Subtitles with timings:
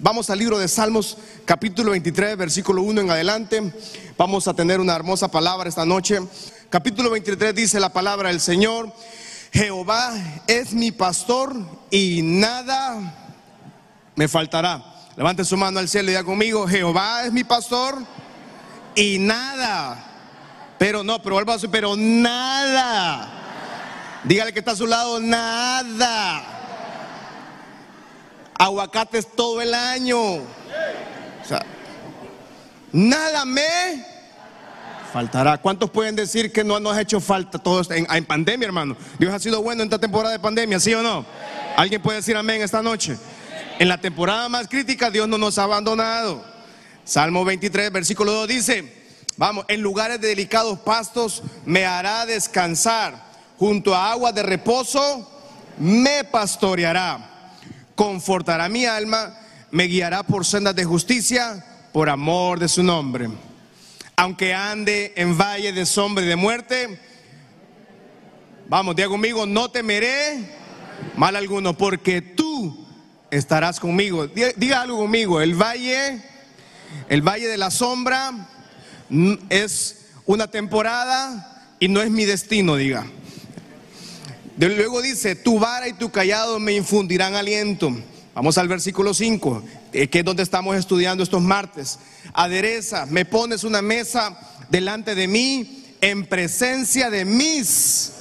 [0.00, 3.72] Vamos al libro de Salmos, capítulo 23, versículo 1 en adelante.
[4.16, 6.20] Vamos a tener una hermosa palabra esta noche.
[6.70, 8.92] Capítulo 23 dice la palabra del Señor.
[9.52, 10.14] Jehová
[10.46, 11.52] es mi pastor
[11.90, 13.32] y nada
[14.14, 14.84] me faltará.
[15.16, 17.98] Levante su mano al cielo y diga conmigo, Jehová es mi pastor
[18.94, 20.04] y nada.
[20.78, 23.32] Pero no, pero vuelva a pero nada.
[24.22, 26.57] Dígale que está a su lado, nada
[28.58, 30.18] aguacates todo el año.
[30.18, 31.64] O sea,
[32.92, 34.04] nada me
[35.12, 35.58] faltará.
[35.58, 38.96] ¿Cuántos pueden decir que no nos ha hecho falta todo en, en pandemia, hermano?
[39.18, 41.24] Dios ha sido bueno en esta temporada de pandemia, ¿sí o no?
[41.76, 43.16] ¿Alguien puede decir amén esta noche?
[43.78, 46.44] En la temporada más crítica Dios no nos ha abandonado.
[47.04, 48.92] Salmo 23, versículo 2 dice,
[49.36, 53.24] vamos, en lugares de delicados pastos me hará descansar,
[53.56, 55.30] junto a aguas de reposo
[55.78, 57.37] me pastoreará
[57.98, 59.34] confortará mi alma,
[59.72, 63.28] me guiará por sendas de justicia, por amor de su nombre.
[64.14, 67.00] Aunque ande en valle de sombra y de muerte,
[68.68, 70.48] vamos, diga conmigo, no temeré
[71.16, 72.86] mal alguno, porque tú
[73.32, 74.28] estarás conmigo.
[74.28, 76.22] Diga, algo conmigo, el valle,
[77.08, 78.30] el valle de la sombra
[79.48, 83.04] es una temporada y no es mi destino, diga.
[84.58, 87.96] Luego dice, tu vara y tu callado me infundirán aliento.
[88.34, 92.00] Vamos al versículo 5, eh, que es donde estamos estudiando estos martes.
[92.32, 94.36] Adereza, me pones una mesa
[94.68, 98.12] delante de mí en presencia de mis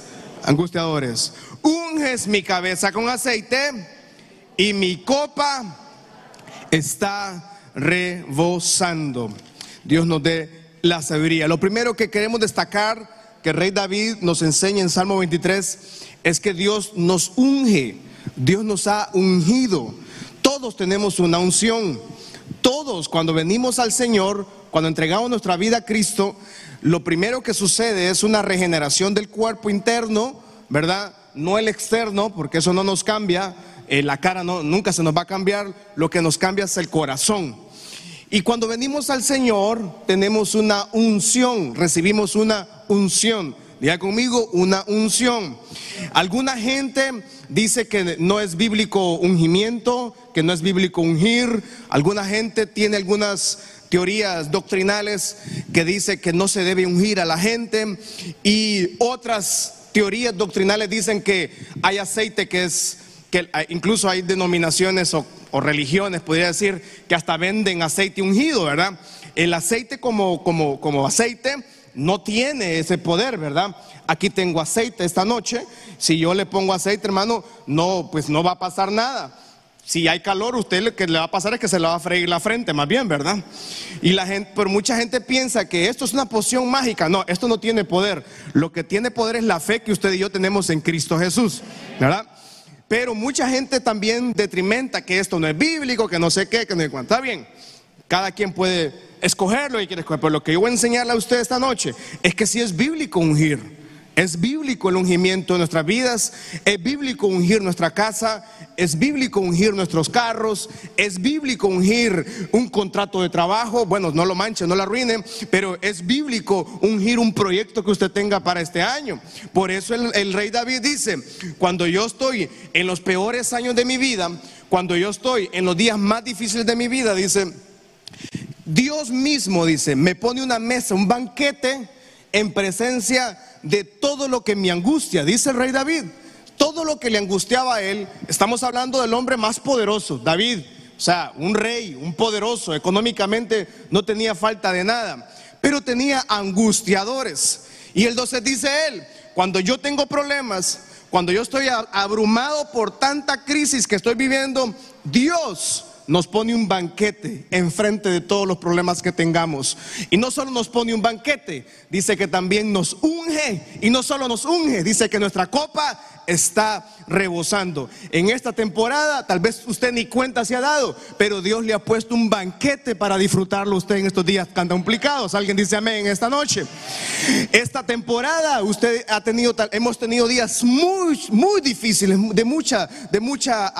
[0.44, 1.34] angustiadores.
[1.64, 3.88] Unges mi cabeza con aceite
[4.58, 5.76] y mi copa
[6.70, 9.34] está rebosando.
[9.84, 11.48] Dios nos dé la sabiduría.
[11.48, 15.80] Lo primero que queremos destacar que rey David nos enseña en Salmo 23
[16.28, 17.98] es que Dios nos unge,
[18.36, 19.94] Dios nos ha ungido.
[20.42, 22.00] Todos tenemos una unción.
[22.62, 26.36] Todos cuando venimos al Señor, cuando entregamos nuestra vida a Cristo,
[26.82, 31.16] lo primero que sucede es una regeneración del cuerpo interno, ¿verdad?
[31.34, 33.56] No el externo, porque eso no nos cambia,
[33.88, 36.90] eh, la cara nunca se nos va a cambiar, lo que nos cambia es el
[36.90, 37.56] corazón.
[38.30, 43.56] Y cuando venimos al Señor, tenemos una unción, recibimos una unción.
[43.80, 45.56] Diga conmigo, una unción.
[46.14, 47.12] Alguna gente
[47.48, 51.62] dice que no es bíblico ungimiento, que no es bíblico ungir.
[51.90, 55.38] Alguna gente tiene algunas teorías doctrinales
[55.72, 58.00] que dice que no se debe ungir a la gente.
[58.44, 61.52] Y otras teorías doctrinales dicen que
[61.84, 62.98] hay aceite que es,
[63.30, 65.24] que incluso hay denominaciones o,
[65.54, 69.00] religiones, podría decir, que hasta venden aceite ungido, ¿verdad?
[69.36, 71.64] El aceite como, como, como aceite
[71.98, 73.76] no tiene ese poder, ¿verdad?
[74.06, 75.66] Aquí tengo aceite esta noche.
[75.98, 79.36] Si yo le pongo aceite, hermano, no, pues no va a pasar nada.
[79.84, 81.96] Si hay calor, usted lo que le va a pasar es que se le va
[81.96, 83.38] a freír la frente, más bien, ¿verdad?
[84.04, 87.10] Y la gente, pero mucha gente piensa que esto es una poción mágica.
[87.10, 88.24] No, esto no tiene poder.
[88.54, 91.62] Lo que tiene poder es la fe que usted y yo tenemos en Cristo Jesús,
[92.00, 92.28] ¿verdad?
[92.88, 96.76] Pero mucha gente también detrimenta que esto no es bíblico, que no sé qué, que
[96.76, 97.16] no es cuánto.
[97.16, 97.48] Está bien,
[98.08, 100.20] cada quien puede escogerlo y quiere escoger.
[100.20, 102.76] Pero lo que yo voy a enseñarle a usted esta noche es que si es
[102.76, 103.78] bíblico ungir.
[104.18, 106.34] Es bíblico el ungimiento de nuestras vidas,
[106.66, 108.44] es bíblico ungir nuestra casa,
[108.76, 114.34] es bíblico ungir nuestros carros, es bíblico ungir un contrato de trabajo, bueno, no lo
[114.34, 118.82] manche, no lo arruine, pero es bíblico ungir un proyecto que usted tenga para este
[118.82, 119.22] año.
[119.54, 121.20] Por eso el, el rey David dice,
[121.60, 124.32] cuando yo estoy en los peores años de mi vida,
[124.68, 127.54] cuando yo estoy en los días más difíciles de mi vida, dice,
[128.66, 131.90] Dios mismo, dice, me pone una mesa, un banquete
[132.32, 136.04] en presencia de todo lo que me angustia, dice el rey David.
[136.58, 140.62] Todo lo que le angustiaba a él, estamos hablando del hombre más poderoso, David,
[140.98, 145.30] o sea, un rey, un poderoso, económicamente no tenía falta de nada,
[145.62, 147.68] pero tenía angustiadores.
[147.94, 149.04] Y el 12 dice él,
[149.36, 150.80] cuando yo tengo problemas,
[151.12, 157.46] cuando yo estoy abrumado por tanta crisis que estoy viviendo, Dios nos pone un banquete
[157.52, 159.78] enfrente de todos los problemas que tengamos.
[160.10, 163.80] Y no solo nos pone un banquete, dice que también nos unge.
[163.82, 167.90] Y no solo nos unge, dice que nuestra copa está rebosando.
[168.12, 171.80] En esta temporada, tal vez usted ni cuenta se ha dado, pero Dios le ha
[171.80, 175.34] puesto un banquete para disfrutarlo usted en estos días tan complicados.
[175.34, 176.66] Alguien dice amén esta noche.
[177.52, 183.74] Esta temporada usted ha tenido, hemos tenido días muy, muy difíciles, de mucha, de mucha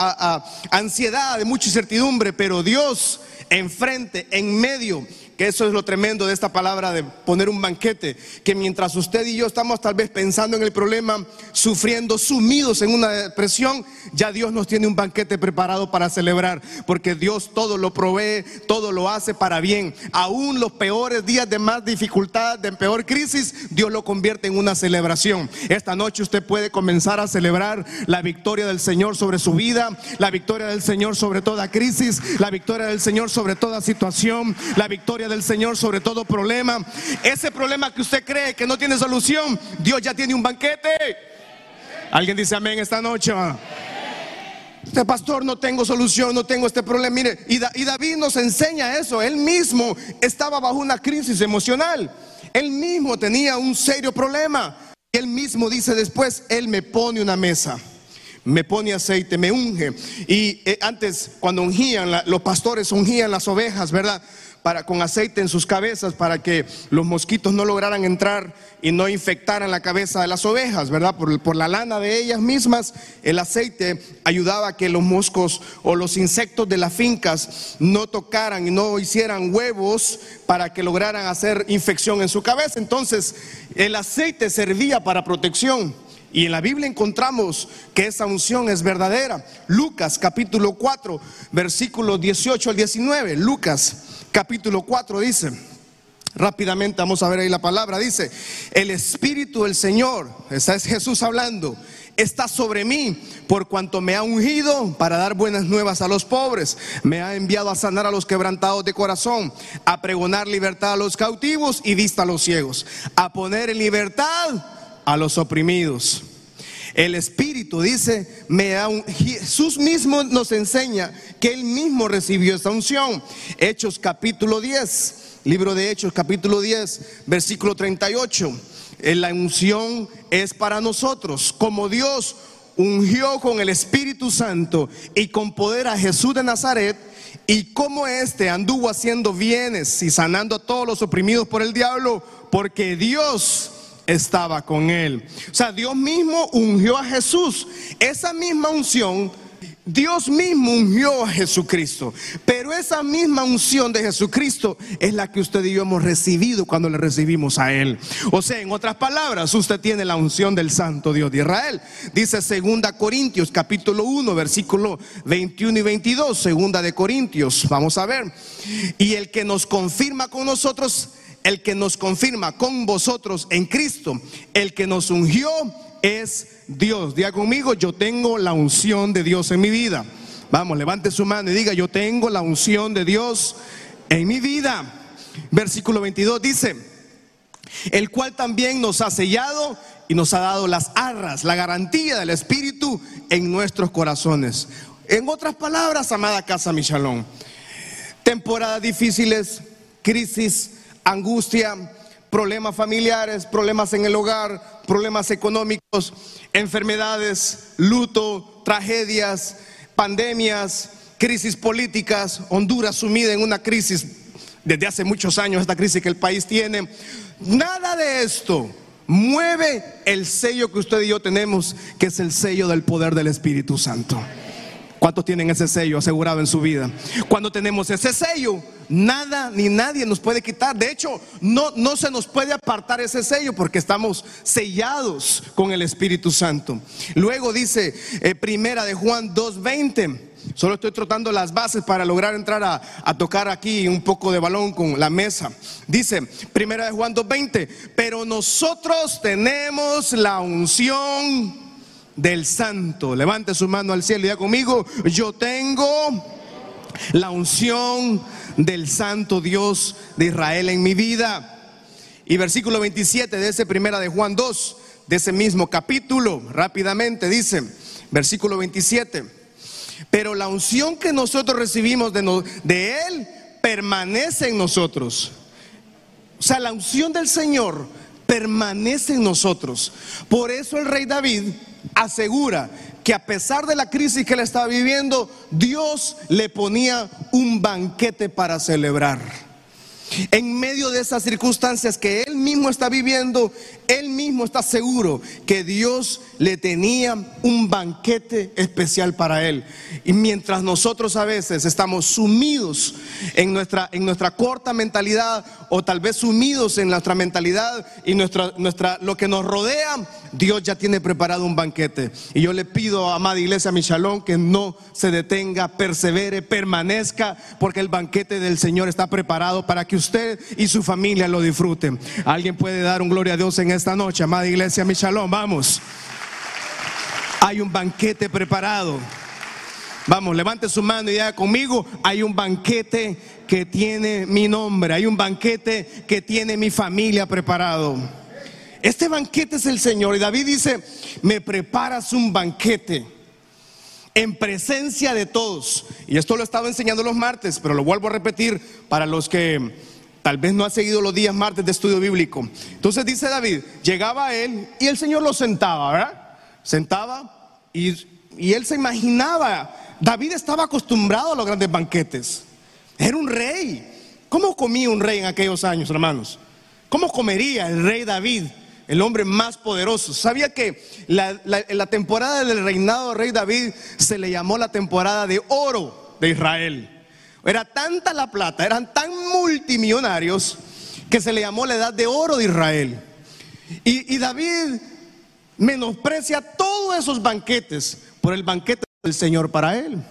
[0.72, 3.20] ansiedad, de mucha incertidumbre, pero Dios
[3.50, 5.06] enfrente, en medio
[5.38, 9.26] que eso es lo tremendo de esta palabra de poner un banquete, que mientras usted
[9.26, 14.32] y yo estamos tal vez pensando en el problema, sufriendo, sumidos en una depresión, ya
[14.32, 19.10] Dios nos tiene un banquete preparado para celebrar, porque Dios todo lo provee, todo lo
[19.10, 19.94] hace para bien.
[20.12, 24.74] Aún los peores días de más dificultad, de peor crisis, Dios lo convierte en una
[24.74, 25.50] celebración.
[25.70, 30.32] Esta noche usted puede comenzar a celebrar la victoria del Señor sobre su vida, la
[30.32, 35.27] victoria del Señor sobre toda crisis, la victoria del Señor sobre toda situación, la victoria
[35.28, 36.86] del Señor sobre todo problema.
[37.24, 40.90] Ese problema que usted cree que no tiene solución, Dios ya tiene un banquete.
[42.12, 43.34] ¿Alguien dice amén esta noche?
[44.84, 47.14] Este pastor no tengo solución, no tengo este problema.
[47.14, 49.22] Mire, y, David nos enseña eso.
[49.22, 52.10] Él mismo estaba bajo una crisis emocional.
[52.54, 54.78] Él mismo tenía un serio problema.
[55.12, 57.78] Él mismo dice después, Él me pone una mesa
[58.48, 59.94] me pone aceite, me unge.
[60.26, 64.22] Y eh, antes, cuando ungían, los pastores ungían las ovejas, ¿verdad?
[64.86, 69.72] Con aceite en sus cabezas para que los mosquitos no lograran entrar y no infectaran
[69.72, 71.16] la cabeza de las ovejas, ¿verdad?
[71.16, 72.94] Por, por la lana de ellas mismas,
[73.24, 78.68] el aceite ayudaba a que los moscos o los insectos de las fincas no tocaran
[78.68, 82.78] y no hicieran huevos para que lograran hacer infección en su cabeza.
[82.78, 83.36] Entonces,
[83.74, 85.96] el aceite servía para protección.
[86.34, 89.46] Y en la Biblia encontramos que esa unción es verdadera.
[89.68, 91.22] Lucas capítulo 4,
[91.54, 93.38] versículos 18 al 19.
[93.38, 95.52] Lucas capítulo 4 dice,
[96.36, 98.32] rápidamente vamos a ver ahí la palabra, dice,
[98.72, 101.76] el Espíritu del Señor, esa es Jesús hablando,
[102.16, 106.78] está sobre mí por cuanto me ha ungido para dar buenas nuevas a los pobres,
[107.04, 109.54] me ha enviado a sanar a los quebrantados de corazón,
[109.86, 112.86] a pregonar libertad a los cautivos y vista a los ciegos,
[113.16, 114.66] a poner en libertad
[115.06, 116.24] a los oprimidos.
[116.94, 118.76] El Espíritu dice, me
[119.08, 123.22] Jesús mismo nos enseña que Él mismo recibió esta unción.
[123.58, 128.52] Hechos capítulo 10, libro de Hechos capítulo 10, versículo 38.
[129.00, 132.36] Eh, la unción es para nosotros, como Dios
[132.78, 136.96] ungió con el Espíritu Santo y con poder a Jesús de Nazaret,
[137.46, 142.24] y como éste anduvo haciendo bienes y sanando a todos los oprimidos por el diablo,
[142.52, 143.72] porque Dios
[144.08, 145.24] estaba con él.
[145.52, 147.68] O sea, Dios mismo ungió a Jesús.
[148.00, 149.32] Esa misma unción,
[149.86, 152.14] Dios mismo ungió a Jesucristo.
[152.46, 156.90] Pero esa misma unción de Jesucristo es la que usted y yo hemos recibido cuando
[156.90, 157.98] le recibimos a Él.
[158.32, 161.82] O sea, en otras palabras, usted tiene la unción del Santo Dios de Israel.
[162.14, 166.38] Dice segunda Corintios capítulo 1, versículo 21 y 22.
[166.38, 168.32] Segunda de Corintios, vamos a ver.
[168.98, 171.12] Y el que nos confirma con nosotros
[171.48, 174.20] el que nos confirma con vosotros en Cristo,
[174.54, 175.50] el que nos ungió
[176.02, 177.16] es Dios.
[177.16, 180.04] Diga conmigo, yo tengo la unción de Dios en mi vida.
[180.52, 183.56] Vamos, levante su mano y diga, yo tengo la unción de Dios
[184.10, 184.94] en mi vida.
[185.50, 186.76] Versículo 22 dice,
[187.92, 189.78] el cual también nos ha sellado
[190.10, 194.68] y nos ha dado las arras, la garantía del Espíritu en nuestros corazones.
[195.08, 197.26] En otras palabras, amada casa Michalón,
[198.24, 199.62] temporadas difíciles,
[200.02, 200.72] crisis,
[201.08, 201.76] angustia,
[202.30, 206.14] problemas familiares, problemas en el hogar, problemas económicos,
[206.54, 209.58] enfermedades, luto, tragedias,
[209.96, 214.06] pandemias, crisis políticas, Honduras sumida en una crisis
[214.64, 216.90] desde hace muchos años, esta crisis que el país tiene.
[217.40, 218.70] Nada de esto
[219.08, 223.28] mueve el sello que usted y yo tenemos, que es el sello del poder del
[223.28, 224.22] Espíritu Santo.
[225.00, 226.90] ¿Cuántos tienen ese sello asegurado en su vida?
[227.28, 230.76] Cuando tenemos ese sello, nada ni nadie nos puede quitar.
[230.76, 235.82] De hecho, no, no se nos puede apartar ese sello porque estamos sellados con el
[235.82, 236.80] Espíritu Santo.
[237.16, 240.22] Luego dice eh, Primera de Juan 2.20.
[240.56, 244.40] Solo estoy trotando las bases para lograr entrar a, a, tocar aquí un poco de
[244.40, 245.52] balón con la mesa.
[245.88, 246.22] Dice,
[246.54, 251.67] primera de Juan 2.20, pero nosotros tenemos la unción
[252.18, 253.16] del santo.
[253.16, 255.86] Levante su mano al cielo y diga conmigo, yo tengo
[257.14, 258.22] la unción
[258.58, 261.54] del santo Dios de Israel en mi vida.
[262.26, 267.64] Y versículo 27 de ese primera de Juan 2, de ese mismo capítulo, rápidamente dice,
[268.12, 269.24] versículo 27,
[270.10, 273.28] pero la unción que nosotros recibimos de, de Él
[273.62, 275.32] permanece en nosotros.
[276.40, 277.88] O sea, la unción del Señor
[278.28, 279.92] permanece en nosotros.
[280.30, 281.54] Por eso el rey David
[281.96, 282.70] asegura
[283.04, 288.30] que a pesar de la crisis que él estaba viviendo, Dios le ponía un banquete
[288.30, 289.20] para celebrar.
[290.32, 293.52] En medio de esas circunstancias que él mismo está viviendo,
[293.88, 299.64] él mismo está seguro que Dios le tenía un banquete especial para él.
[300.04, 302.96] Y mientras nosotros a veces estamos sumidos
[303.34, 308.54] en nuestra, en nuestra corta mentalidad o tal vez sumidos en nuestra mentalidad y nuestra,
[308.58, 312.12] nuestra, lo que nos rodea, Dios ya tiene preparado un banquete.
[312.34, 317.80] Y yo le pido a amada iglesia Michalón que no se detenga, persevere, permanezca, porque
[317.80, 322.00] el banquete del Señor está preparado para que usted y su familia lo disfruten.
[322.26, 325.80] Alguien puede dar un gloria a Dios en esta noche, amada iglesia Michalón, vamos.
[327.40, 329.00] Hay un banquete preparado.
[330.08, 333.18] Vamos, levante su mano y diga conmigo, hay un banquete
[333.48, 337.98] que tiene mi nombre, hay un banquete que tiene mi familia preparado.
[338.82, 340.80] Este banquete es el Señor y David dice,
[341.22, 343.06] me preparas un banquete
[344.16, 345.86] en presencia de todos.
[346.08, 349.74] Y esto lo estaba enseñando los martes, pero lo vuelvo a repetir para los que
[350.28, 352.46] tal vez no han seguido los días martes de estudio bíblico.
[352.74, 356.38] Entonces dice David, llegaba a él y el Señor lo sentaba, ¿verdad?
[356.64, 357.96] Sentaba y,
[358.38, 362.44] y él se imaginaba, David estaba acostumbrado a los grandes banquetes.
[362.98, 363.90] Era un rey.
[364.28, 366.38] ¿Cómo comía un rey en aquellos años, hermanos?
[366.90, 368.48] ¿Cómo comería el rey David?
[368.90, 370.14] el hombre más poderoso.
[370.14, 375.26] ¿Sabía que la, la, temporada del reinado del rey David se le llamó la temporada
[375.26, 376.97] de oro de Israel?
[377.46, 380.58] Era tanta la plata, eran tan multimillonarios
[381.10, 383.00] que se le llamó la edad de oro de Israel.
[383.84, 384.82] Y, y David
[385.58, 390.04] menosprecia todos esos banquetes por el banquete del Señor para él.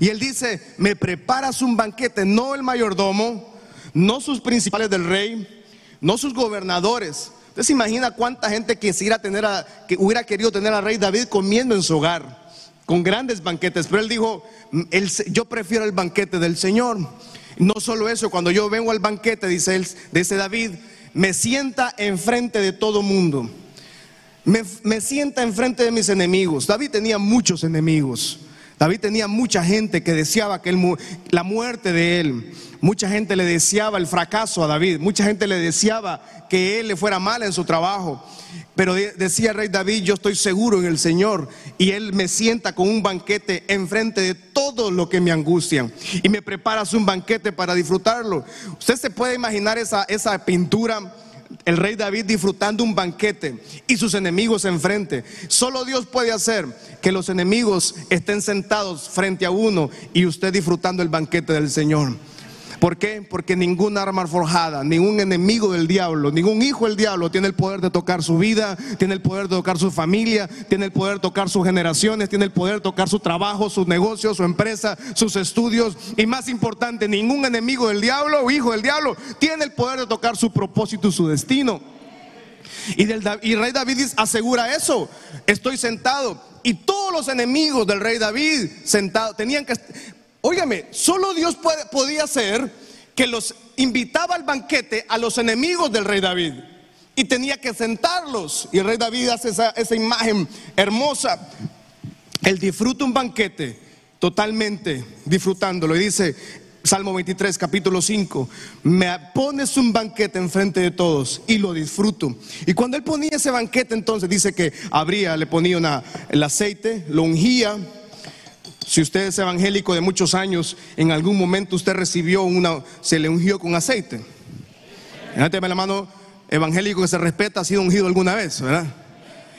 [0.00, 3.54] Y él dice, me preparas un banquete, no el mayordomo,
[3.94, 5.64] no sus principales del rey,
[6.00, 10.72] no sus gobernadores, Usted se imagina cuánta gente quisiera tener a, que hubiera querido tener
[10.72, 12.47] al rey David comiendo en su hogar,
[12.88, 13.86] con grandes banquetes.
[13.86, 14.42] Pero él dijo,
[15.26, 16.98] yo prefiero el banquete del Señor.
[17.58, 20.70] No solo eso, cuando yo vengo al banquete, dice él, dice David,
[21.12, 23.50] me sienta enfrente de todo mundo.
[24.44, 26.66] Me sienta enfrente de mis enemigos.
[26.66, 28.40] David tenía muchos enemigos.
[28.78, 30.96] David tenía mucha gente que deseaba que
[31.30, 32.54] la muerte de él.
[32.80, 35.00] Mucha gente le deseaba el fracaso a David.
[35.00, 38.24] Mucha gente le deseaba que él le fuera mal en su trabajo.
[38.76, 42.74] Pero decía el rey David, yo estoy seguro en el Señor y él me sienta
[42.74, 45.92] con un banquete enfrente de todo lo que me angustian
[46.22, 48.44] y me preparas un banquete para disfrutarlo.
[48.78, 51.12] Usted se puede imaginar esa, esa pintura
[51.64, 55.24] el rey David disfrutando un banquete y sus enemigos enfrente.
[55.48, 56.66] Solo Dios puede hacer
[57.00, 62.16] que los enemigos estén sentados frente a uno y usted disfrutando el banquete del Señor.
[62.80, 63.26] ¿Por qué?
[63.28, 67.80] Porque ningún arma forjada, ningún enemigo del diablo, ningún hijo del diablo tiene el poder
[67.80, 71.20] de tocar su vida, tiene el poder de tocar su familia, tiene el poder de
[71.20, 75.34] tocar sus generaciones, tiene el poder de tocar su trabajo, sus negocios, su empresa, sus
[75.34, 75.96] estudios.
[76.16, 80.06] Y más importante, ningún enemigo del diablo o hijo del diablo tiene el poder de
[80.06, 81.80] tocar su propósito y su destino.
[82.96, 85.08] Y, del, rey David asegura eso.
[85.46, 86.40] Estoy sentado.
[86.62, 89.74] Y todos los enemigos del rey David sentados tenían que
[90.48, 91.58] Óigame, solo Dios
[91.92, 92.72] podía hacer
[93.14, 96.54] que los invitaba al banquete a los enemigos del rey David
[97.14, 98.66] y tenía que sentarlos.
[98.72, 101.50] Y el rey David hace esa, imagen hermosa.
[102.42, 103.78] Él disfruta un banquete
[104.18, 105.94] totalmente disfrutándolo.
[105.94, 106.34] Y dice
[106.82, 108.48] Salmo 23, capítulo 5,
[108.84, 112.34] me pones un banquete enfrente de todos y lo disfruto.
[112.64, 117.24] Y cuando él ponía ese banquete, entonces dice que abría, le ponía el aceite, lo
[117.24, 117.76] ungía
[118.88, 123.28] si usted es evangélico de muchos años, en algún momento usted recibió una, se le
[123.28, 124.24] ungió con aceite.
[125.34, 126.08] Levánteme la mano,
[126.48, 128.86] evangélico que se respeta, ha sido ungido alguna vez, ¿verdad?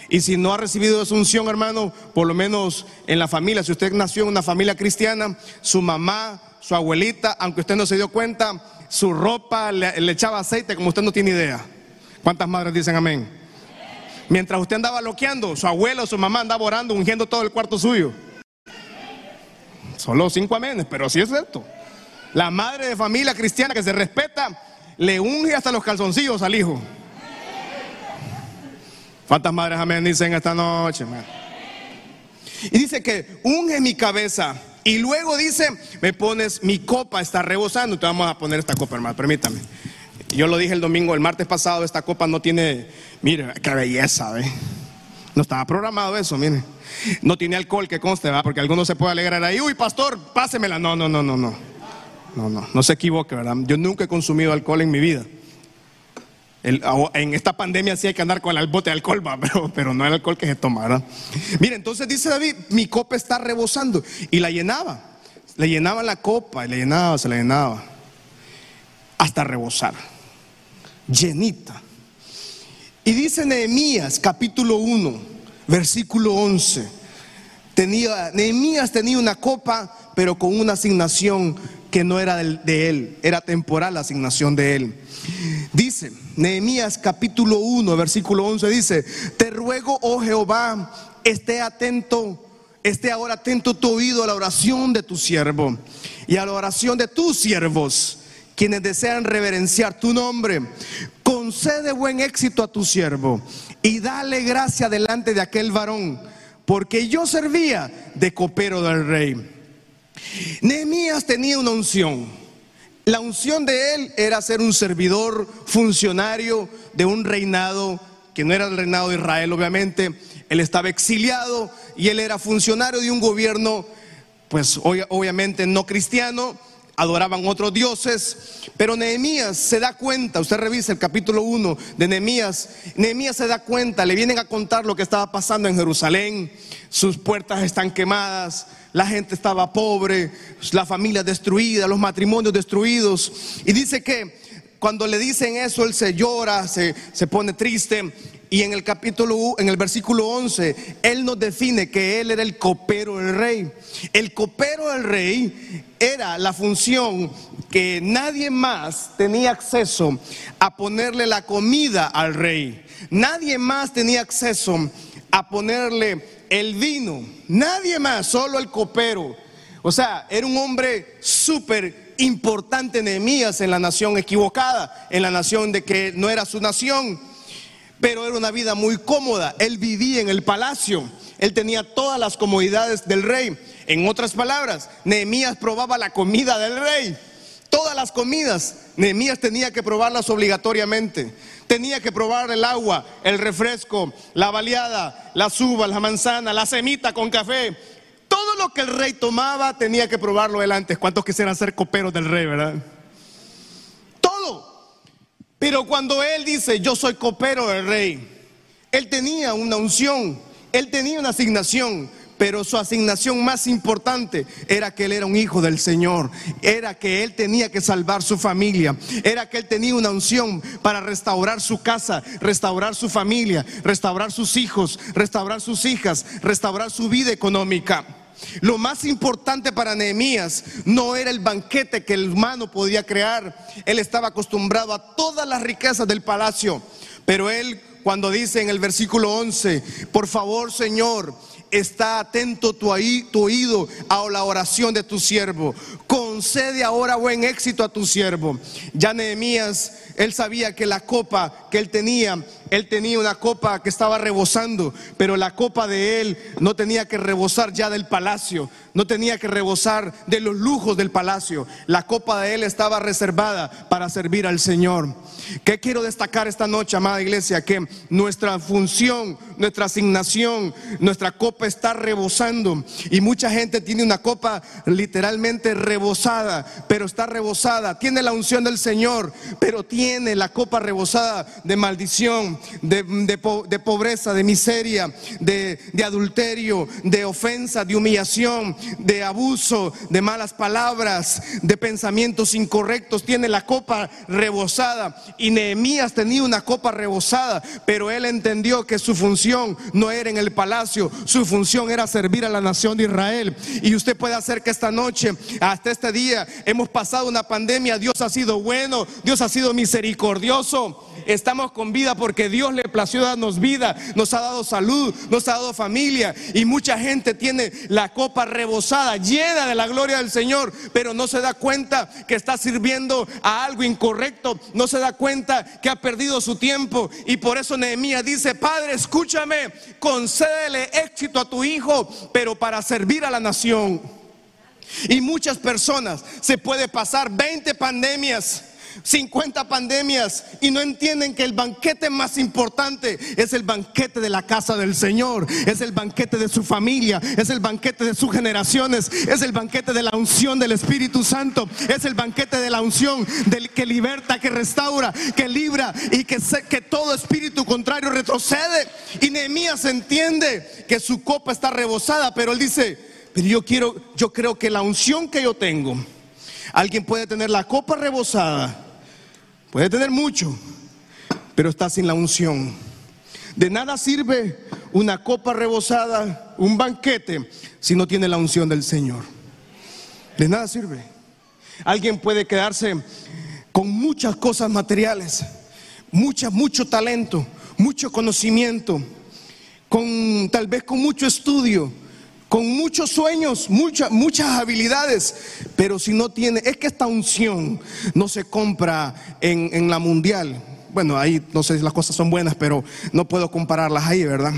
[0.10, 3.72] Y si no ha recibido esa unción, hermano, por lo menos en la familia, si
[3.72, 8.08] usted nació en una familia cristiana, su mamá, su abuelita, aunque usted no se dio
[8.08, 8.60] cuenta,
[8.90, 11.64] su ropa le, echaba aceite como usted no tiene idea.
[12.24, 13.30] ¿Cuántas madres dicen amén?
[14.28, 18.12] Mientras usted andaba loqueando, su abuelo su mamá andaba orando, ungiendo todo el cuarto suyo.
[20.00, 21.66] Solo cinco amenes, pero sí es cierto.
[22.34, 24.58] La madre de familia cristiana que se respeta
[24.98, 26.82] le unge hasta los calzoncillos al hijo.
[29.28, 31.06] ¿Cuántas madres amén dicen esta noche?
[32.72, 34.56] Y dice que unge mi cabeza.
[34.86, 35.68] Y luego dice,
[36.02, 38.00] me pones, mi copa está rebosando.
[38.00, 39.60] Te vamos a poner esta copa, hermano, permítame.
[40.30, 42.88] Yo lo dije el domingo, el martes pasado, esta copa no tiene,
[43.22, 44.50] mire, qué belleza, ¿ve?
[45.40, 46.62] No estaba programado eso, mire.
[47.22, 48.44] No tiene alcohol que conste, ¿verdad?
[48.44, 50.78] Porque alguno se puede alegrar ahí, uy, pastor, pásemela.
[50.78, 51.56] No, no, no, no, no.
[52.36, 53.56] No, no, no se equivoque, ¿verdad?
[53.60, 55.24] Yo nunca he consumido alcohol en mi vida.
[56.62, 60.06] en esta pandemia sí hay que andar con el bote de alcohol, pero, pero no
[60.06, 61.04] el alcohol que se toma, ¿verdad?
[61.62, 64.04] Mire, entonces dice David, mi copa está rebosando.
[64.32, 65.20] Y la llenaba.
[65.56, 67.82] Le llenaba la copa, y le llenaba, se la llenaba.
[69.18, 69.94] hasta rebosar,
[71.08, 71.82] llenita.
[73.04, 75.20] Y dice Nehemías capítulo 1,
[75.68, 76.88] versículo 11.
[77.74, 81.56] Tenía, Nehemías tenía una copa, pero con una asignación
[81.90, 84.96] que no era de él, era temporal la asignación de él.
[85.74, 89.06] Dice, Nehemías capítulo 1, versículo 11 dice,
[89.38, 92.44] te ruego, oh Jehová, esté atento,
[92.84, 95.78] esté ahora atento tu oído a la oración de tu siervo
[96.28, 98.19] y a la oración de tus siervos,
[98.60, 100.60] quienes desean reverenciar tu nombre.
[101.24, 103.42] Concede buen éxito a tu siervo
[103.82, 106.20] y dale gracia delante de aquel varón,
[106.66, 109.50] porque yo servía de copero del rey.
[110.60, 112.28] Nehemías tenía una unción.
[113.06, 117.98] La unción de él era ser un servidor funcionario de un reinado
[118.34, 120.12] que no era el reinado de Israel, obviamente.
[120.50, 123.86] Él estaba exiliado y él era funcionario de un gobierno,
[124.50, 126.58] pues obviamente no cristiano,
[127.00, 128.36] adoraban otros dioses,
[128.76, 133.60] pero Nehemías se da cuenta, usted revisa el capítulo 1 de Nehemías, Nehemías se da
[133.60, 136.52] cuenta, le vienen a contar lo que estaba pasando en Jerusalén,
[136.90, 140.30] sus puertas están quemadas, la gente estaba pobre,
[140.74, 143.32] la familia destruida, los matrimonios destruidos,
[143.66, 144.38] y dice que
[144.80, 148.12] cuando le dicen eso, él se llora, se, se pone triste,
[148.52, 152.58] y en el capítulo, en el versículo 11, él nos define que él era el
[152.58, 153.72] copero del rey.
[154.12, 157.32] El copero del rey era la función
[157.70, 160.18] que nadie más tenía acceso
[160.58, 162.84] a ponerle la comida al rey.
[163.12, 164.90] Nadie más tenía acceso
[165.30, 167.24] a ponerle el vino.
[167.48, 169.36] Nadie más, solo el copero.
[169.84, 175.72] O sea, era un hombre súper importante Nehemías en la nación equivocada, en la nación
[175.72, 177.20] de que no era su nación
[178.00, 179.56] pero era una vida muy cómoda.
[179.60, 181.04] Él vivía en el palacio,
[181.38, 183.58] él tenía todas las comodidades del rey.
[183.88, 187.18] En otras palabras, Nehemías probaba la comida del rey.
[187.70, 191.34] Todas las comidas, Nehemías tenía que probarlas obligatoriamente.
[191.68, 197.14] Tenía que probar el agua, el refresco, la baleada, las uvas, la manzana, la semita
[197.14, 197.78] con café.
[198.60, 200.98] Todo lo que el rey tomaba tenía que probarlo él antes.
[200.98, 202.76] ¿Cuántos quisieran ser coperos del rey, verdad?
[205.58, 208.46] Pero cuando él dice, yo soy copero del rey,
[208.92, 210.40] él tenía una unción,
[210.74, 215.62] él tenía una asignación, pero su asignación más importante era que él era un hijo
[215.62, 216.30] del Señor,
[216.62, 221.00] era que él tenía que salvar su familia, era que él tenía una unción para
[221.00, 227.32] restaurar su casa, restaurar su familia, restaurar sus hijos, restaurar sus hijas, restaurar su vida
[227.32, 228.06] económica.
[228.62, 233.68] Lo más importante para Nehemías no era el banquete que el humano podía crear.
[233.86, 236.82] Él estaba acostumbrado a todas las riquezas del palacio.
[237.26, 241.36] Pero él, cuando dice en el versículo 11, por favor Señor,
[241.72, 245.76] está atento tu, oído a la oración de tu siervo.
[246.08, 248.60] Concede ahora buen éxito a tu siervo.
[248.94, 253.90] Ya Nehemías, él sabía que la copa que él tenía él tenía una copa que
[253.90, 259.08] estaba rebosando, pero la copa de él no tenía que rebosar ya del palacio, no
[259.08, 261.68] tenía que rebosar de los lujos del palacio.
[261.88, 265.16] La copa de él estaba reservada para servir al Señor.
[265.64, 267.64] ¿Qué quiero destacar esta noche, amada iglesia?
[267.64, 272.84] Que nuestra función, nuestra asignación, nuestra copa está rebosando.
[273.10, 277.98] Y mucha gente tiene una copa literalmente rebosada, pero está rebosada.
[277.98, 284.44] Tiene la unción del Señor, pero tiene la copa rebosada de maldición de, pobreza, de
[284.44, 292.56] miseria, de, de adulterio, de ofensa, de humillación, de abuso, de malas palabras, de pensamientos
[292.56, 293.24] incorrectos.
[293.24, 295.16] Tiene la copa rebosada.
[295.38, 300.38] Y Nehemías tenía una copa rebosada, pero él entendió que su función no era en
[300.38, 303.56] el palacio, su función era servir a la nación de Israel.
[303.82, 307.98] Y usted puede hacer que esta noche, hasta este día, hemos pasado una pandemia.
[307.98, 311.06] Dios ha sido bueno, Dios ha sido misericordioso.
[311.26, 315.54] Estamos con vida porque Dios le plació darnos vida, nos ha dado salud, nos ha
[315.54, 316.36] dado familia.
[316.54, 321.28] Y mucha gente tiene la copa rebosada, llena de la gloria del Señor, pero no
[321.28, 325.96] se da cuenta que está sirviendo a algo incorrecto, no se da cuenta que ha
[325.96, 327.10] perdido su tiempo.
[327.26, 333.26] Y por eso Nehemías dice, Padre, escúchame, concédele éxito a tu hijo, pero para servir
[333.26, 334.02] a la nación.
[335.08, 338.64] Y muchas personas se puede pasar 20 pandemias
[339.04, 344.46] 50 pandemias y no entienden que el banquete más importante es el banquete de la
[344.46, 349.10] casa del Señor, es el banquete de su familia, es el banquete de sus generaciones,
[349.12, 353.26] es el banquete de la unción del Espíritu Santo, es el banquete de la unción
[353.48, 356.38] del que liberta, que restaura, que libra y que,
[356.70, 358.88] que todo espíritu contrario retrocede.
[359.22, 362.98] Y Nehemías entiende que su copa está rebosada, pero él dice,
[363.34, 365.96] pero yo quiero, yo creo que la unción que yo tengo,
[366.74, 368.86] alguien puede tener la copa rebosada
[369.72, 370.58] Puede tener mucho,
[371.54, 372.74] pero está sin la unción.
[373.56, 374.58] De nada sirve
[374.92, 377.48] una copa rebosada, un banquete,
[377.80, 379.24] si no tiene la unción del Señor.
[380.40, 381.04] De nada sirve.
[381.84, 382.96] Alguien puede quedarse
[383.72, 385.46] con muchas cosas materiales,
[386.12, 387.46] mucha, mucho talento,
[387.78, 389.00] mucho conocimiento,
[389.88, 391.92] con tal vez con mucho estudio,
[392.50, 395.36] con muchos sueños, muchas, muchas habilidades,
[395.80, 397.80] pero si no tiene, es que esta unción
[398.14, 400.62] no se compra en, en la mundial.
[400.90, 404.52] Bueno, ahí no sé si las cosas son buenas, pero no puedo compararlas ahí, ¿verdad?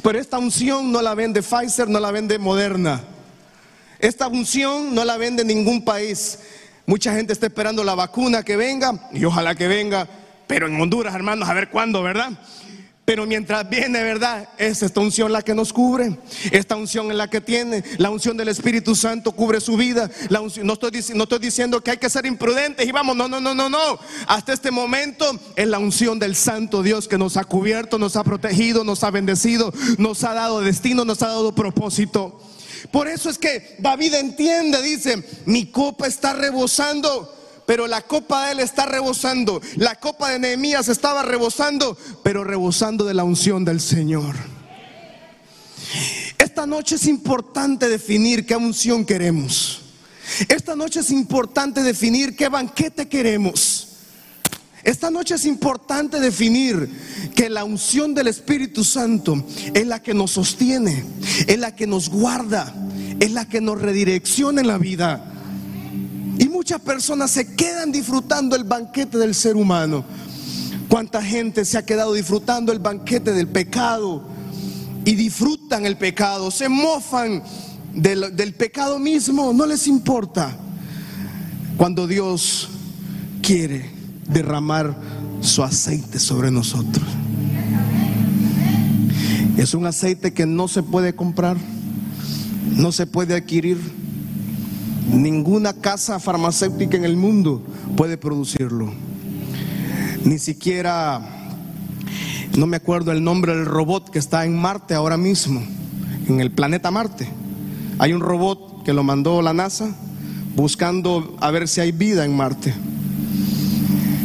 [0.00, 3.02] Pero esta unción no la vende Pfizer, no la vende Moderna.
[3.98, 6.38] Esta unción no la vende ningún país.
[6.86, 10.06] Mucha gente está esperando la vacuna que venga y ojalá que venga,
[10.46, 12.30] pero en Honduras, hermanos, a ver cuándo, ¿verdad?
[13.10, 14.50] Pero mientras viene, ¿verdad?
[14.56, 16.16] Es esta unción la que nos cubre.
[16.52, 17.82] Esta unción es la que tiene.
[17.98, 20.08] La unción del Espíritu Santo cubre su vida.
[20.28, 23.26] La unción, no, estoy, no estoy diciendo que hay que ser imprudentes y vamos, no,
[23.26, 23.98] no, no, no, no.
[24.28, 28.22] Hasta este momento es la unción del Santo Dios que nos ha cubierto, nos ha
[28.22, 32.40] protegido, nos ha bendecido, nos ha dado destino, nos ha dado propósito.
[32.92, 37.39] Por eso es que David entiende, dice, mi copa está rebosando
[37.70, 39.62] pero la copa de él está rebosando.
[39.76, 44.34] La copa de Nehemías estaba rebosando, pero rebosando de la unción del Señor.
[46.36, 49.82] Esta noche es importante definir qué unción queremos.
[50.48, 53.86] Esta noche es importante definir qué banquete queremos.
[54.82, 56.90] Esta noche es importante definir
[57.36, 61.04] que la unción del Espíritu Santo es la que nos sostiene,
[61.46, 62.74] es la que nos guarda,
[63.20, 65.36] es la que nos redirecciona en la vida.
[66.38, 70.04] Y muchas personas se quedan disfrutando el banquete del ser humano.
[70.88, 74.22] ¿Cuánta gente se ha quedado disfrutando el banquete del pecado?
[75.04, 77.42] Y disfrutan el pecado, se mofan
[77.94, 80.56] del, del pecado mismo, no les importa.
[81.76, 82.68] Cuando Dios
[83.40, 83.90] quiere
[84.28, 84.94] derramar
[85.40, 87.04] su aceite sobre nosotros.
[89.56, 91.56] Es un aceite que no se puede comprar,
[92.76, 93.78] no se puede adquirir
[95.12, 97.62] Ninguna casa farmacéutica en el mundo
[97.96, 98.92] puede producirlo.
[100.24, 101.20] Ni siquiera,
[102.56, 105.62] no me acuerdo el nombre del robot que está en Marte ahora mismo,
[106.28, 107.28] en el planeta Marte.
[107.98, 109.94] Hay un robot que lo mandó la NASA
[110.54, 112.72] buscando a ver si hay vida en Marte.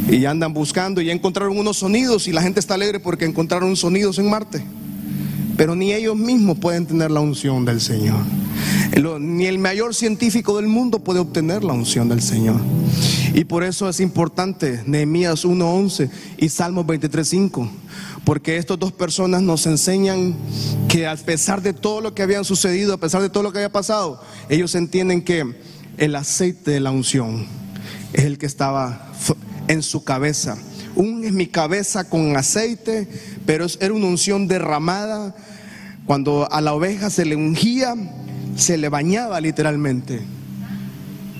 [0.09, 4.19] Y andan buscando y encontraron unos sonidos y la gente está alegre porque encontraron sonidos
[4.19, 4.63] en Marte.
[5.57, 8.19] Pero ni ellos mismos pueden tener la unción del Señor.
[9.19, 12.59] Ni el mayor científico del mundo puede obtener la unción del Señor.
[13.33, 17.69] Y por eso es importante Nehemías 1.11 y Salmos 23.5.
[18.23, 20.35] Porque estas dos personas nos enseñan
[20.87, 23.59] que a pesar de todo lo que había sucedido, a pesar de todo lo que
[23.59, 25.55] había pasado, ellos entienden que
[25.97, 27.45] el aceite de la unción
[28.13, 29.11] es el que estaba
[29.67, 30.57] en su cabeza.
[30.95, 33.07] Un es mi cabeza con aceite,
[33.45, 35.35] pero era una unción derramada.
[36.05, 37.95] Cuando a la oveja se le ungía,
[38.55, 40.21] se le bañaba literalmente.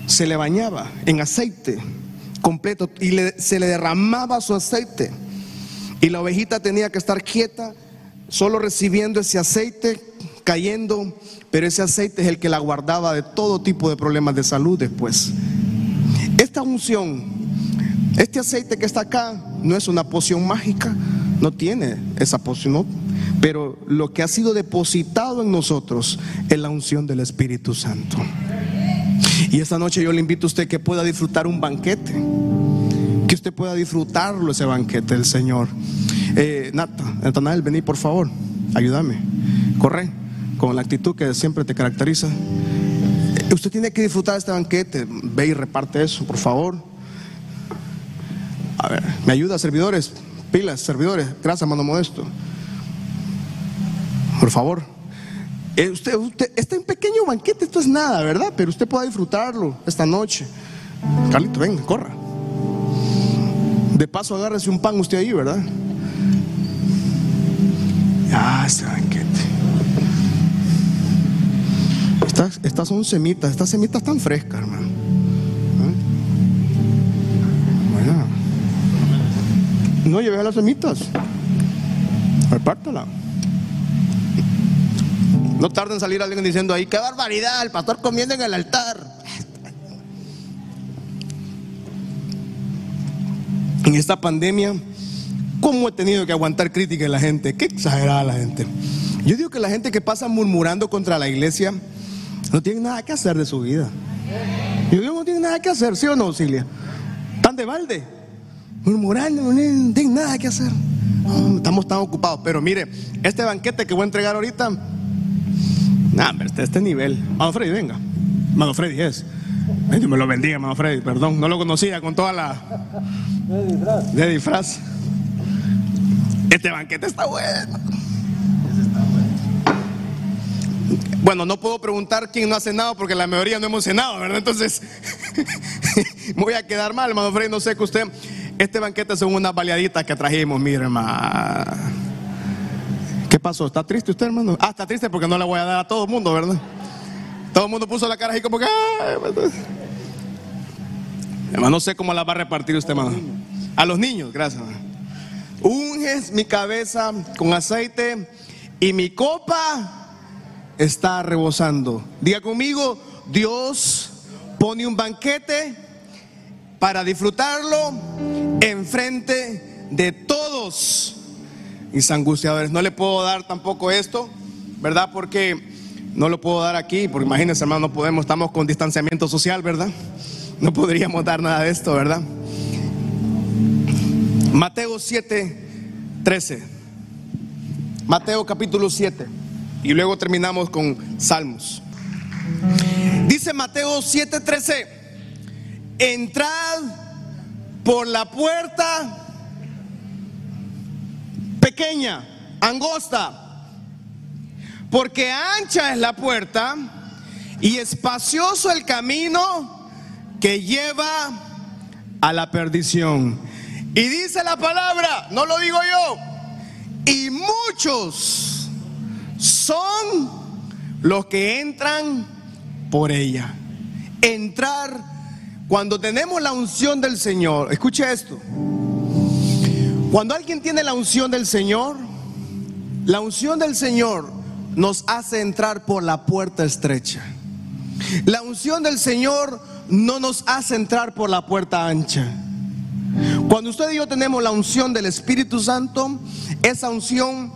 [0.06, 1.78] Se le bañaba en aceite
[2.46, 5.10] completo y se le derramaba su aceite.
[6.00, 7.74] Y la ovejita tenía que estar quieta,
[8.28, 10.00] solo recibiendo ese aceite,
[10.44, 11.12] cayendo,
[11.50, 14.78] pero ese aceite es el que la guardaba de todo tipo de problemas de salud
[14.78, 15.32] después.
[16.38, 17.24] Esta unción,
[18.16, 20.94] este aceite que está acá, no es una poción mágica,
[21.40, 22.86] no tiene esa poción,
[23.46, 28.16] pero lo que ha sido depositado en nosotros es la unción del Espíritu Santo.
[29.52, 32.12] Y esta noche yo le invito a usted que pueda disfrutar un banquete,
[33.28, 35.68] que usted pueda disfrutarlo ese banquete del Señor.
[36.34, 38.28] Eh, Nata, Natanael, vení por favor,
[38.74, 39.22] ayúdame,
[39.78, 40.10] corre
[40.58, 42.26] con la actitud que siempre te caracteriza.
[42.26, 46.82] Eh, usted tiene que disfrutar este banquete, ve y reparte eso, por favor.
[48.78, 50.10] A ver, ¿me ayuda, servidores?
[50.50, 52.26] Pilas, servidores, gracias, mano modesto.
[54.46, 54.80] Por favor.
[55.74, 58.52] Eh, usted, usted, este un pequeño banquete, esto es nada, ¿verdad?
[58.56, 60.46] Pero usted pueda disfrutarlo esta noche.
[61.32, 62.14] Carlito, venga, corra.
[63.94, 65.58] De paso, agárrese un pan usted ahí, ¿verdad?
[68.32, 69.26] Ah, este banquete.
[72.24, 74.86] Estas, estas son semitas, estas semitas están frescas, hermano.
[77.98, 78.14] ¿Eh?
[80.08, 81.00] No lleve a las semitas.
[82.48, 83.06] Repártala.
[85.58, 89.16] No tarda en salir alguien diciendo ahí, qué barbaridad, el pastor comiendo en el altar.
[93.84, 94.74] En esta pandemia,
[95.60, 97.54] ¿cómo he tenido que aguantar crítica de la gente?
[97.54, 98.66] Qué exagerada la gente.
[99.24, 101.72] Yo digo que la gente que pasa murmurando contra la iglesia
[102.52, 103.88] no tiene nada que hacer de su vida.
[104.90, 106.66] Yo digo, no tiene nada que hacer, ¿sí o no, Cilia?
[107.36, 108.04] Están de balde.
[108.84, 109.54] murmurando, no
[109.92, 110.70] tienen nada que hacer.
[111.56, 112.40] estamos tan ocupados.
[112.44, 112.88] Pero mire,
[113.22, 114.70] este banquete que voy a entregar ahorita,
[116.16, 117.18] nah, este, este nivel.
[117.36, 117.98] Mano Freddy, venga.
[118.54, 119.24] Mano Freddy es.
[119.90, 122.56] Dios me lo bendiga, Mano Freddy, perdón, no lo conocía con toda la.
[123.48, 124.12] De disfraz.
[124.14, 124.78] De disfraz.
[126.50, 127.78] Este banquete está bueno.
[131.22, 134.38] Bueno, no puedo preguntar quién no ha cenado porque la mayoría no hemos cenado, ¿verdad?
[134.38, 134.80] Entonces,
[136.36, 137.50] voy a quedar mal, hermano Freddy.
[137.50, 138.04] No sé que usted.
[138.58, 142.05] Este banquete son unas baleaditas que trajimos, mi hermano.
[143.46, 143.66] ¿Qué pasó?
[143.66, 144.56] ¿Está triste usted, hermano?
[144.58, 146.60] Ah, está triste porque no le voy a dar a todo el mundo, ¿verdad?
[147.54, 148.66] Todo el mundo puso la cara así como que.
[151.52, 153.16] Hermano, no sé cómo la va a repartir usted, hermano.
[153.76, 154.64] A los niños, gracias.
[155.62, 158.28] Unges mi cabeza con aceite
[158.80, 160.08] y mi copa
[160.76, 162.02] está rebosando.
[162.20, 164.10] Diga conmigo, Dios
[164.58, 165.76] pone un banquete
[166.80, 167.92] para disfrutarlo
[168.60, 171.15] enfrente de todos
[171.96, 172.70] mis angustiadores.
[172.70, 174.28] No le puedo dar tampoco esto,
[174.82, 175.08] ¿verdad?
[175.14, 175.58] Porque
[176.14, 179.88] no lo puedo dar aquí, porque imagínense, hermano, no podemos, estamos con distanciamiento social, ¿verdad?
[180.60, 182.20] No podríamos dar nada de esto, ¿verdad?
[184.52, 185.68] Mateo 7,
[186.22, 186.62] 13.
[188.06, 189.26] Mateo capítulo 7.
[189.82, 191.82] Y luego terminamos con Salmos.
[193.26, 194.86] Dice Mateo 7:13,
[195.98, 196.78] entrad
[197.82, 199.25] por la puerta
[201.76, 202.26] pequeña,
[202.58, 203.68] angosta,
[204.90, 206.74] porque ancha es la puerta
[207.60, 209.90] y espacioso el camino
[210.40, 211.30] que lleva
[212.22, 213.38] a la perdición.
[213.94, 218.70] Y dice la palabra, no lo digo yo, y muchos
[219.36, 220.30] son
[221.02, 222.26] los que entran
[222.90, 223.54] por ella.
[224.22, 224.98] Entrar
[225.68, 227.70] cuando tenemos la unción del Señor.
[227.70, 228.40] Escuche esto.
[230.10, 231.96] Cuando alguien tiene la unción del Señor,
[233.04, 234.30] la unción del Señor
[234.74, 237.22] nos hace entrar por la puerta estrecha.
[238.24, 242.26] La unción del Señor no nos hace entrar por la puerta ancha.
[243.48, 246.18] Cuando usted y yo tenemos la unción del Espíritu Santo,
[246.62, 247.52] esa unción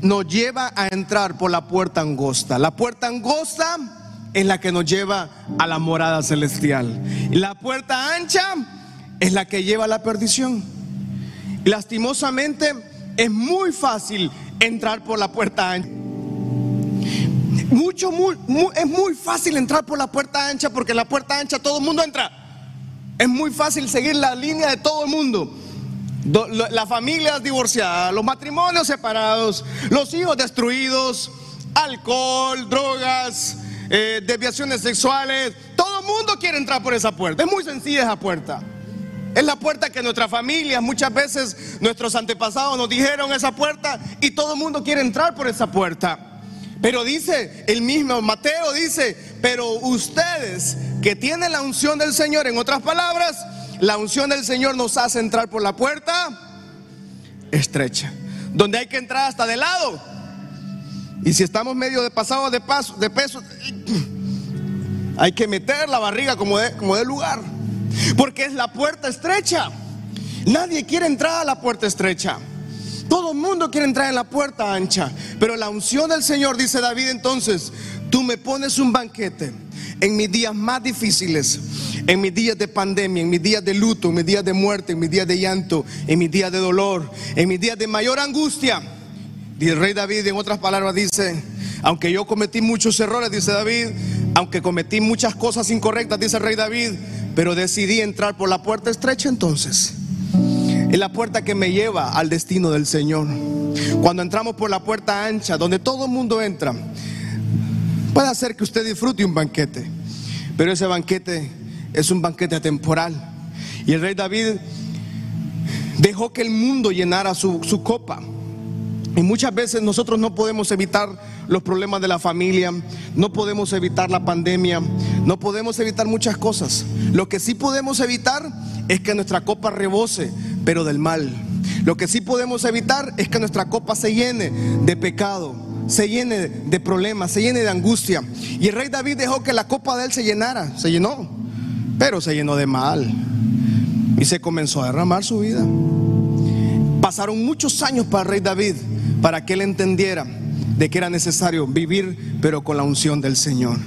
[0.00, 2.58] nos lleva a entrar por la puerta angosta.
[2.58, 3.76] La puerta angosta
[4.32, 7.02] es la que nos lleva a la morada celestial.
[7.30, 8.54] La puerta ancha
[9.18, 10.79] es la que lleva a la perdición.
[11.64, 12.74] Lastimosamente
[13.16, 15.88] es muy fácil entrar por la puerta ancha.
[17.70, 18.10] Mucho,
[18.74, 22.02] es muy fácil entrar por la puerta ancha porque la puerta ancha todo el mundo
[22.02, 22.30] entra.
[23.18, 25.56] Es muy fácil seguir la línea de todo el mundo
[26.24, 31.30] las familias divorciadas, los matrimonios separados, los hijos destruidos,
[31.74, 33.56] alcohol, drogas,
[33.88, 35.54] eh, desviaciones sexuales.
[35.76, 37.42] Todo el mundo quiere entrar por esa puerta.
[37.42, 38.62] Es muy sencilla esa puerta.
[39.34, 44.32] Es la puerta que nuestras familias, muchas veces nuestros antepasados nos dijeron esa puerta y
[44.32, 46.18] todo el mundo quiere entrar por esa puerta.
[46.82, 52.58] Pero dice el mismo Mateo, dice, pero ustedes que tienen la unción del Señor, en
[52.58, 53.36] otras palabras,
[53.80, 56.28] la unción del Señor nos hace entrar por la puerta
[57.52, 58.12] estrecha,
[58.52, 60.02] donde hay que entrar hasta de lado.
[61.24, 63.42] Y si estamos medio de pasado de paso, de peso,
[65.18, 67.40] hay que meter la barriga como de, como de lugar.
[68.16, 69.70] Porque es la puerta estrecha.
[70.46, 72.38] Nadie quiere entrar a la puerta estrecha.
[73.08, 75.10] Todo el mundo quiere entrar en la puerta ancha.
[75.38, 77.72] Pero la unción del Señor, dice David entonces,
[78.10, 79.52] tú me pones un banquete
[80.00, 81.60] en mis días más difíciles,
[82.06, 84.92] en mis días de pandemia, en mis días de luto, en mis días de muerte,
[84.92, 88.18] en mis días de llanto, en mis días de dolor, en mis días de mayor
[88.18, 88.80] angustia.
[89.58, 91.42] Y el rey David, en otras palabras, dice,
[91.82, 93.88] aunque yo cometí muchos errores, dice David,
[94.34, 96.92] aunque cometí muchas cosas incorrectas, dice el rey David,
[97.34, 99.94] pero decidí entrar por la puerta estrecha entonces.
[100.90, 103.26] Es la puerta que me lleva al destino del Señor.
[104.02, 106.74] Cuando entramos por la puerta ancha, donde todo el mundo entra,
[108.12, 109.86] Puede hacer que usted disfrute un banquete,
[110.56, 111.48] pero ese banquete
[111.92, 113.14] es un banquete temporal.
[113.86, 114.56] Y el rey David
[115.98, 118.20] dejó que el mundo llenara su, su copa.
[119.16, 121.08] Y muchas veces nosotros no podemos evitar
[121.50, 122.72] los problemas de la familia,
[123.16, 124.80] no podemos evitar la pandemia,
[125.24, 126.86] no podemos evitar muchas cosas.
[127.12, 128.48] Lo que sí podemos evitar
[128.88, 130.32] es que nuestra copa rebose,
[130.64, 131.28] pero del mal.
[131.84, 136.46] Lo que sí podemos evitar es que nuestra copa se llene de pecado se llene
[136.46, 138.22] de problemas, se llene de angustia.
[138.60, 141.28] Y el rey David dejó que la copa de él se llenara, se llenó,
[141.98, 143.12] pero se llenó de mal.
[144.16, 145.66] Y se comenzó a derramar su vida.
[147.00, 148.76] Pasaron muchos años para el rey David
[149.20, 150.24] para que él entendiera
[150.80, 153.78] de que era necesario vivir pero con la unción del Señor.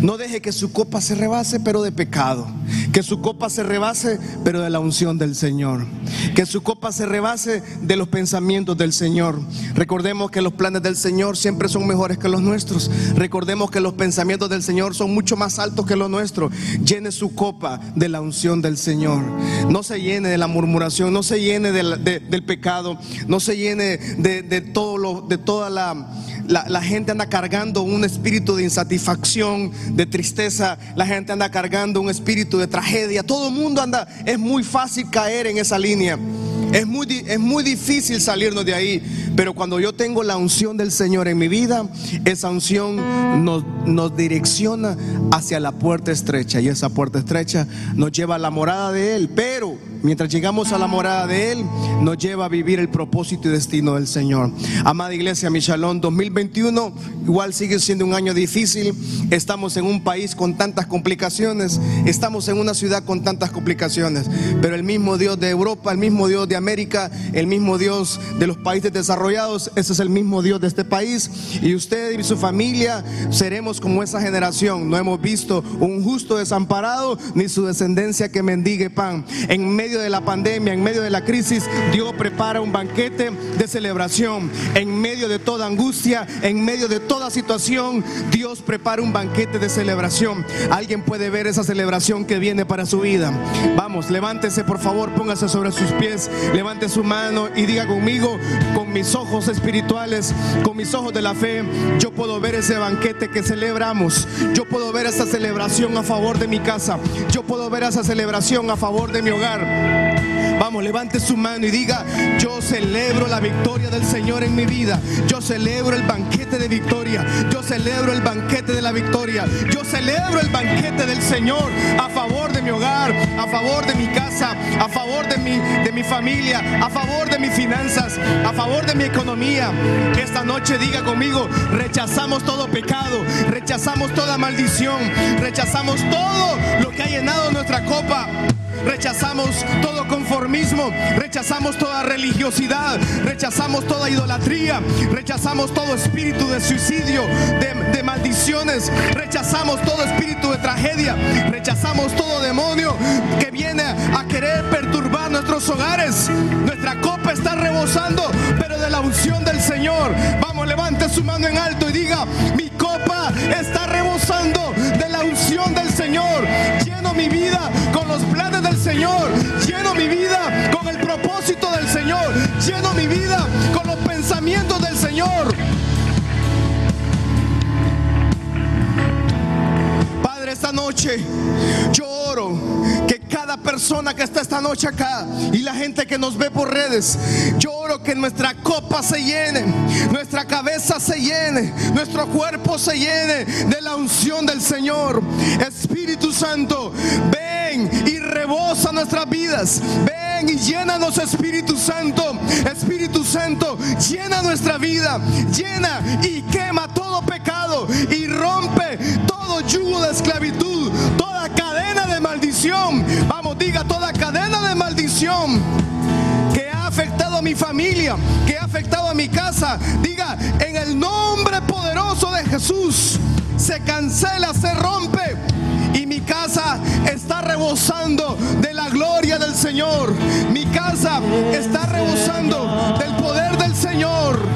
[0.00, 2.46] No deje que su copa se rebase, pero de pecado.
[2.92, 5.86] Que su copa se rebase, pero de la unción del Señor.
[6.34, 9.40] Que su copa se rebase de los pensamientos del Señor.
[9.74, 12.90] Recordemos que los planes del Señor siempre son mejores que los nuestros.
[13.14, 16.52] Recordemos que los pensamientos del Señor son mucho más altos que los nuestros.
[16.84, 19.22] Llene su copa de la unción del Señor.
[19.68, 24.60] No se llene de la murmuración, no se llene del pecado, no se llene de,
[24.60, 26.10] todo lo, de toda la
[26.48, 32.10] la, gente anda cargando un espíritu de insatisfacción, de tristeza, la gente anda cargando un
[32.10, 36.18] espíritu de tragedia, todo el mundo anda, es muy fácil caer en esa línea.
[36.72, 40.90] Es muy, es muy difícil salirnos de ahí, pero cuando yo tengo la unción del
[40.90, 41.88] Señor en mi vida,
[42.24, 44.96] esa unción nos, nos direcciona
[45.30, 46.60] hacia la puerta estrecha.
[46.60, 50.78] Y esa puerta estrecha nos lleva a la morada de Él, pero mientras llegamos a
[50.78, 51.64] la morada de Él,
[52.02, 54.50] nos lleva a vivir el propósito y destino del Señor.
[54.84, 56.92] Amada iglesia, mi shalom 2021
[57.24, 58.94] igual sigue siendo un año difícil.
[59.30, 64.26] Estamos en un país con tantas complicaciones, estamos en una ciudad con tantas complicaciones,
[64.62, 68.46] pero el mismo Dios de Europa, el mismo Dios de América, el mismo Dios de
[68.46, 71.30] los países desarrollados, ese es el mismo Dios de este país.
[71.62, 74.88] Y usted y su familia seremos como esa generación.
[74.88, 79.24] No hemos visto un justo desamparado ni su descendencia que mendigue pan.
[79.48, 84.50] En de la pandemia, en medio de la crisis, Dios prepara un banquete de celebración.
[84.74, 89.68] En medio de toda angustia, en medio de toda situación, Dios prepara un banquete de
[89.68, 90.44] celebración.
[90.70, 93.32] Alguien puede ver esa celebración que viene para su vida.
[93.76, 98.38] Vamos, levántese por favor, póngase sobre sus pies, levante su mano y diga conmigo,
[98.74, 101.62] con mis ojos espirituales, con mis ojos de la fe,
[101.98, 104.26] yo puedo ver ese banquete que celebramos.
[104.54, 106.98] Yo puedo ver esa celebración a favor de mi casa.
[107.30, 109.60] Yo puedo ver esa celebración a favor de mi hogar.
[110.58, 112.04] Vamos, levante su mano y diga,
[112.38, 115.00] yo celebro la victoria del Señor en mi vida.
[115.26, 117.24] Yo celebro el banquete de victoria.
[117.50, 119.44] Yo celebro el banquete de la victoria.
[119.70, 124.06] Yo celebro el banquete del Señor a favor de mi hogar, a favor de mi
[124.08, 128.86] casa, a favor de mi, de mi familia, a favor de mis finanzas, a favor
[128.86, 129.70] de mi economía.
[130.18, 135.00] Esta noche diga conmigo, rechazamos todo pecado, rechazamos toda maldición,
[135.38, 138.28] rechazamos todo lo que ha llenado nuestra copa
[138.86, 139.50] rechazamos
[139.82, 147.22] todo conformismo, rechazamos toda religiosidad, rechazamos toda idolatría, rechazamos todo espíritu de suicidio,
[147.60, 151.16] de, maldiciones, rechazamos todo espíritu de tragedia,
[151.50, 152.96] rechazamos todo demonio
[153.40, 156.30] que viene a querer perturbar nuestros hogares.
[156.64, 160.14] Nuestra copa está rebosando, pero de la unción del Señor.
[160.40, 162.24] Vamos, levante su mano en alto y diga,
[162.56, 166.46] mi copa está rebosando de la unción del Señor.
[167.16, 169.30] Mi vida con los planes del Señor.
[169.66, 172.30] Lleno mi vida con el propósito del Señor.
[172.60, 175.54] Lleno mi vida con los pensamientos del Señor.
[180.22, 181.24] Padre, esta noche
[181.92, 182.58] yo oro
[183.08, 186.70] que cada persona que está esta noche acá y la gente que nos ve por
[186.70, 187.18] redes,
[187.58, 189.62] yo oro que nuestra copa se llene,
[190.12, 195.22] nuestra cabeza se llene, nuestro cuerpo se llene de la unción del Señor.
[195.66, 195.95] Espíritu
[196.32, 196.92] Santo,
[197.32, 199.80] ven y rebosa nuestras vidas.
[200.04, 202.38] Ven y llénanos, Espíritu Santo.
[202.70, 203.76] Espíritu Santo,
[204.08, 205.18] llena nuestra vida,
[205.50, 213.04] llena y quema todo pecado y rompe todo yugo de esclavitud, toda cadena de maldición.
[213.26, 215.60] Vamos, diga toda cadena de maldición
[216.54, 218.16] que ha afectado a mi familia,
[218.46, 219.78] que ha afectado a mi casa.
[220.02, 223.18] Diga, en el nombre poderoso de Jesús,
[223.56, 225.55] se cancela, se rompe
[226.56, 226.80] casa
[227.12, 230.14] está rebosando de la gloria del Señor.
[230.50, 231.20] Mi casa
[231.52, 234.55] está rebosando del poder del Señor.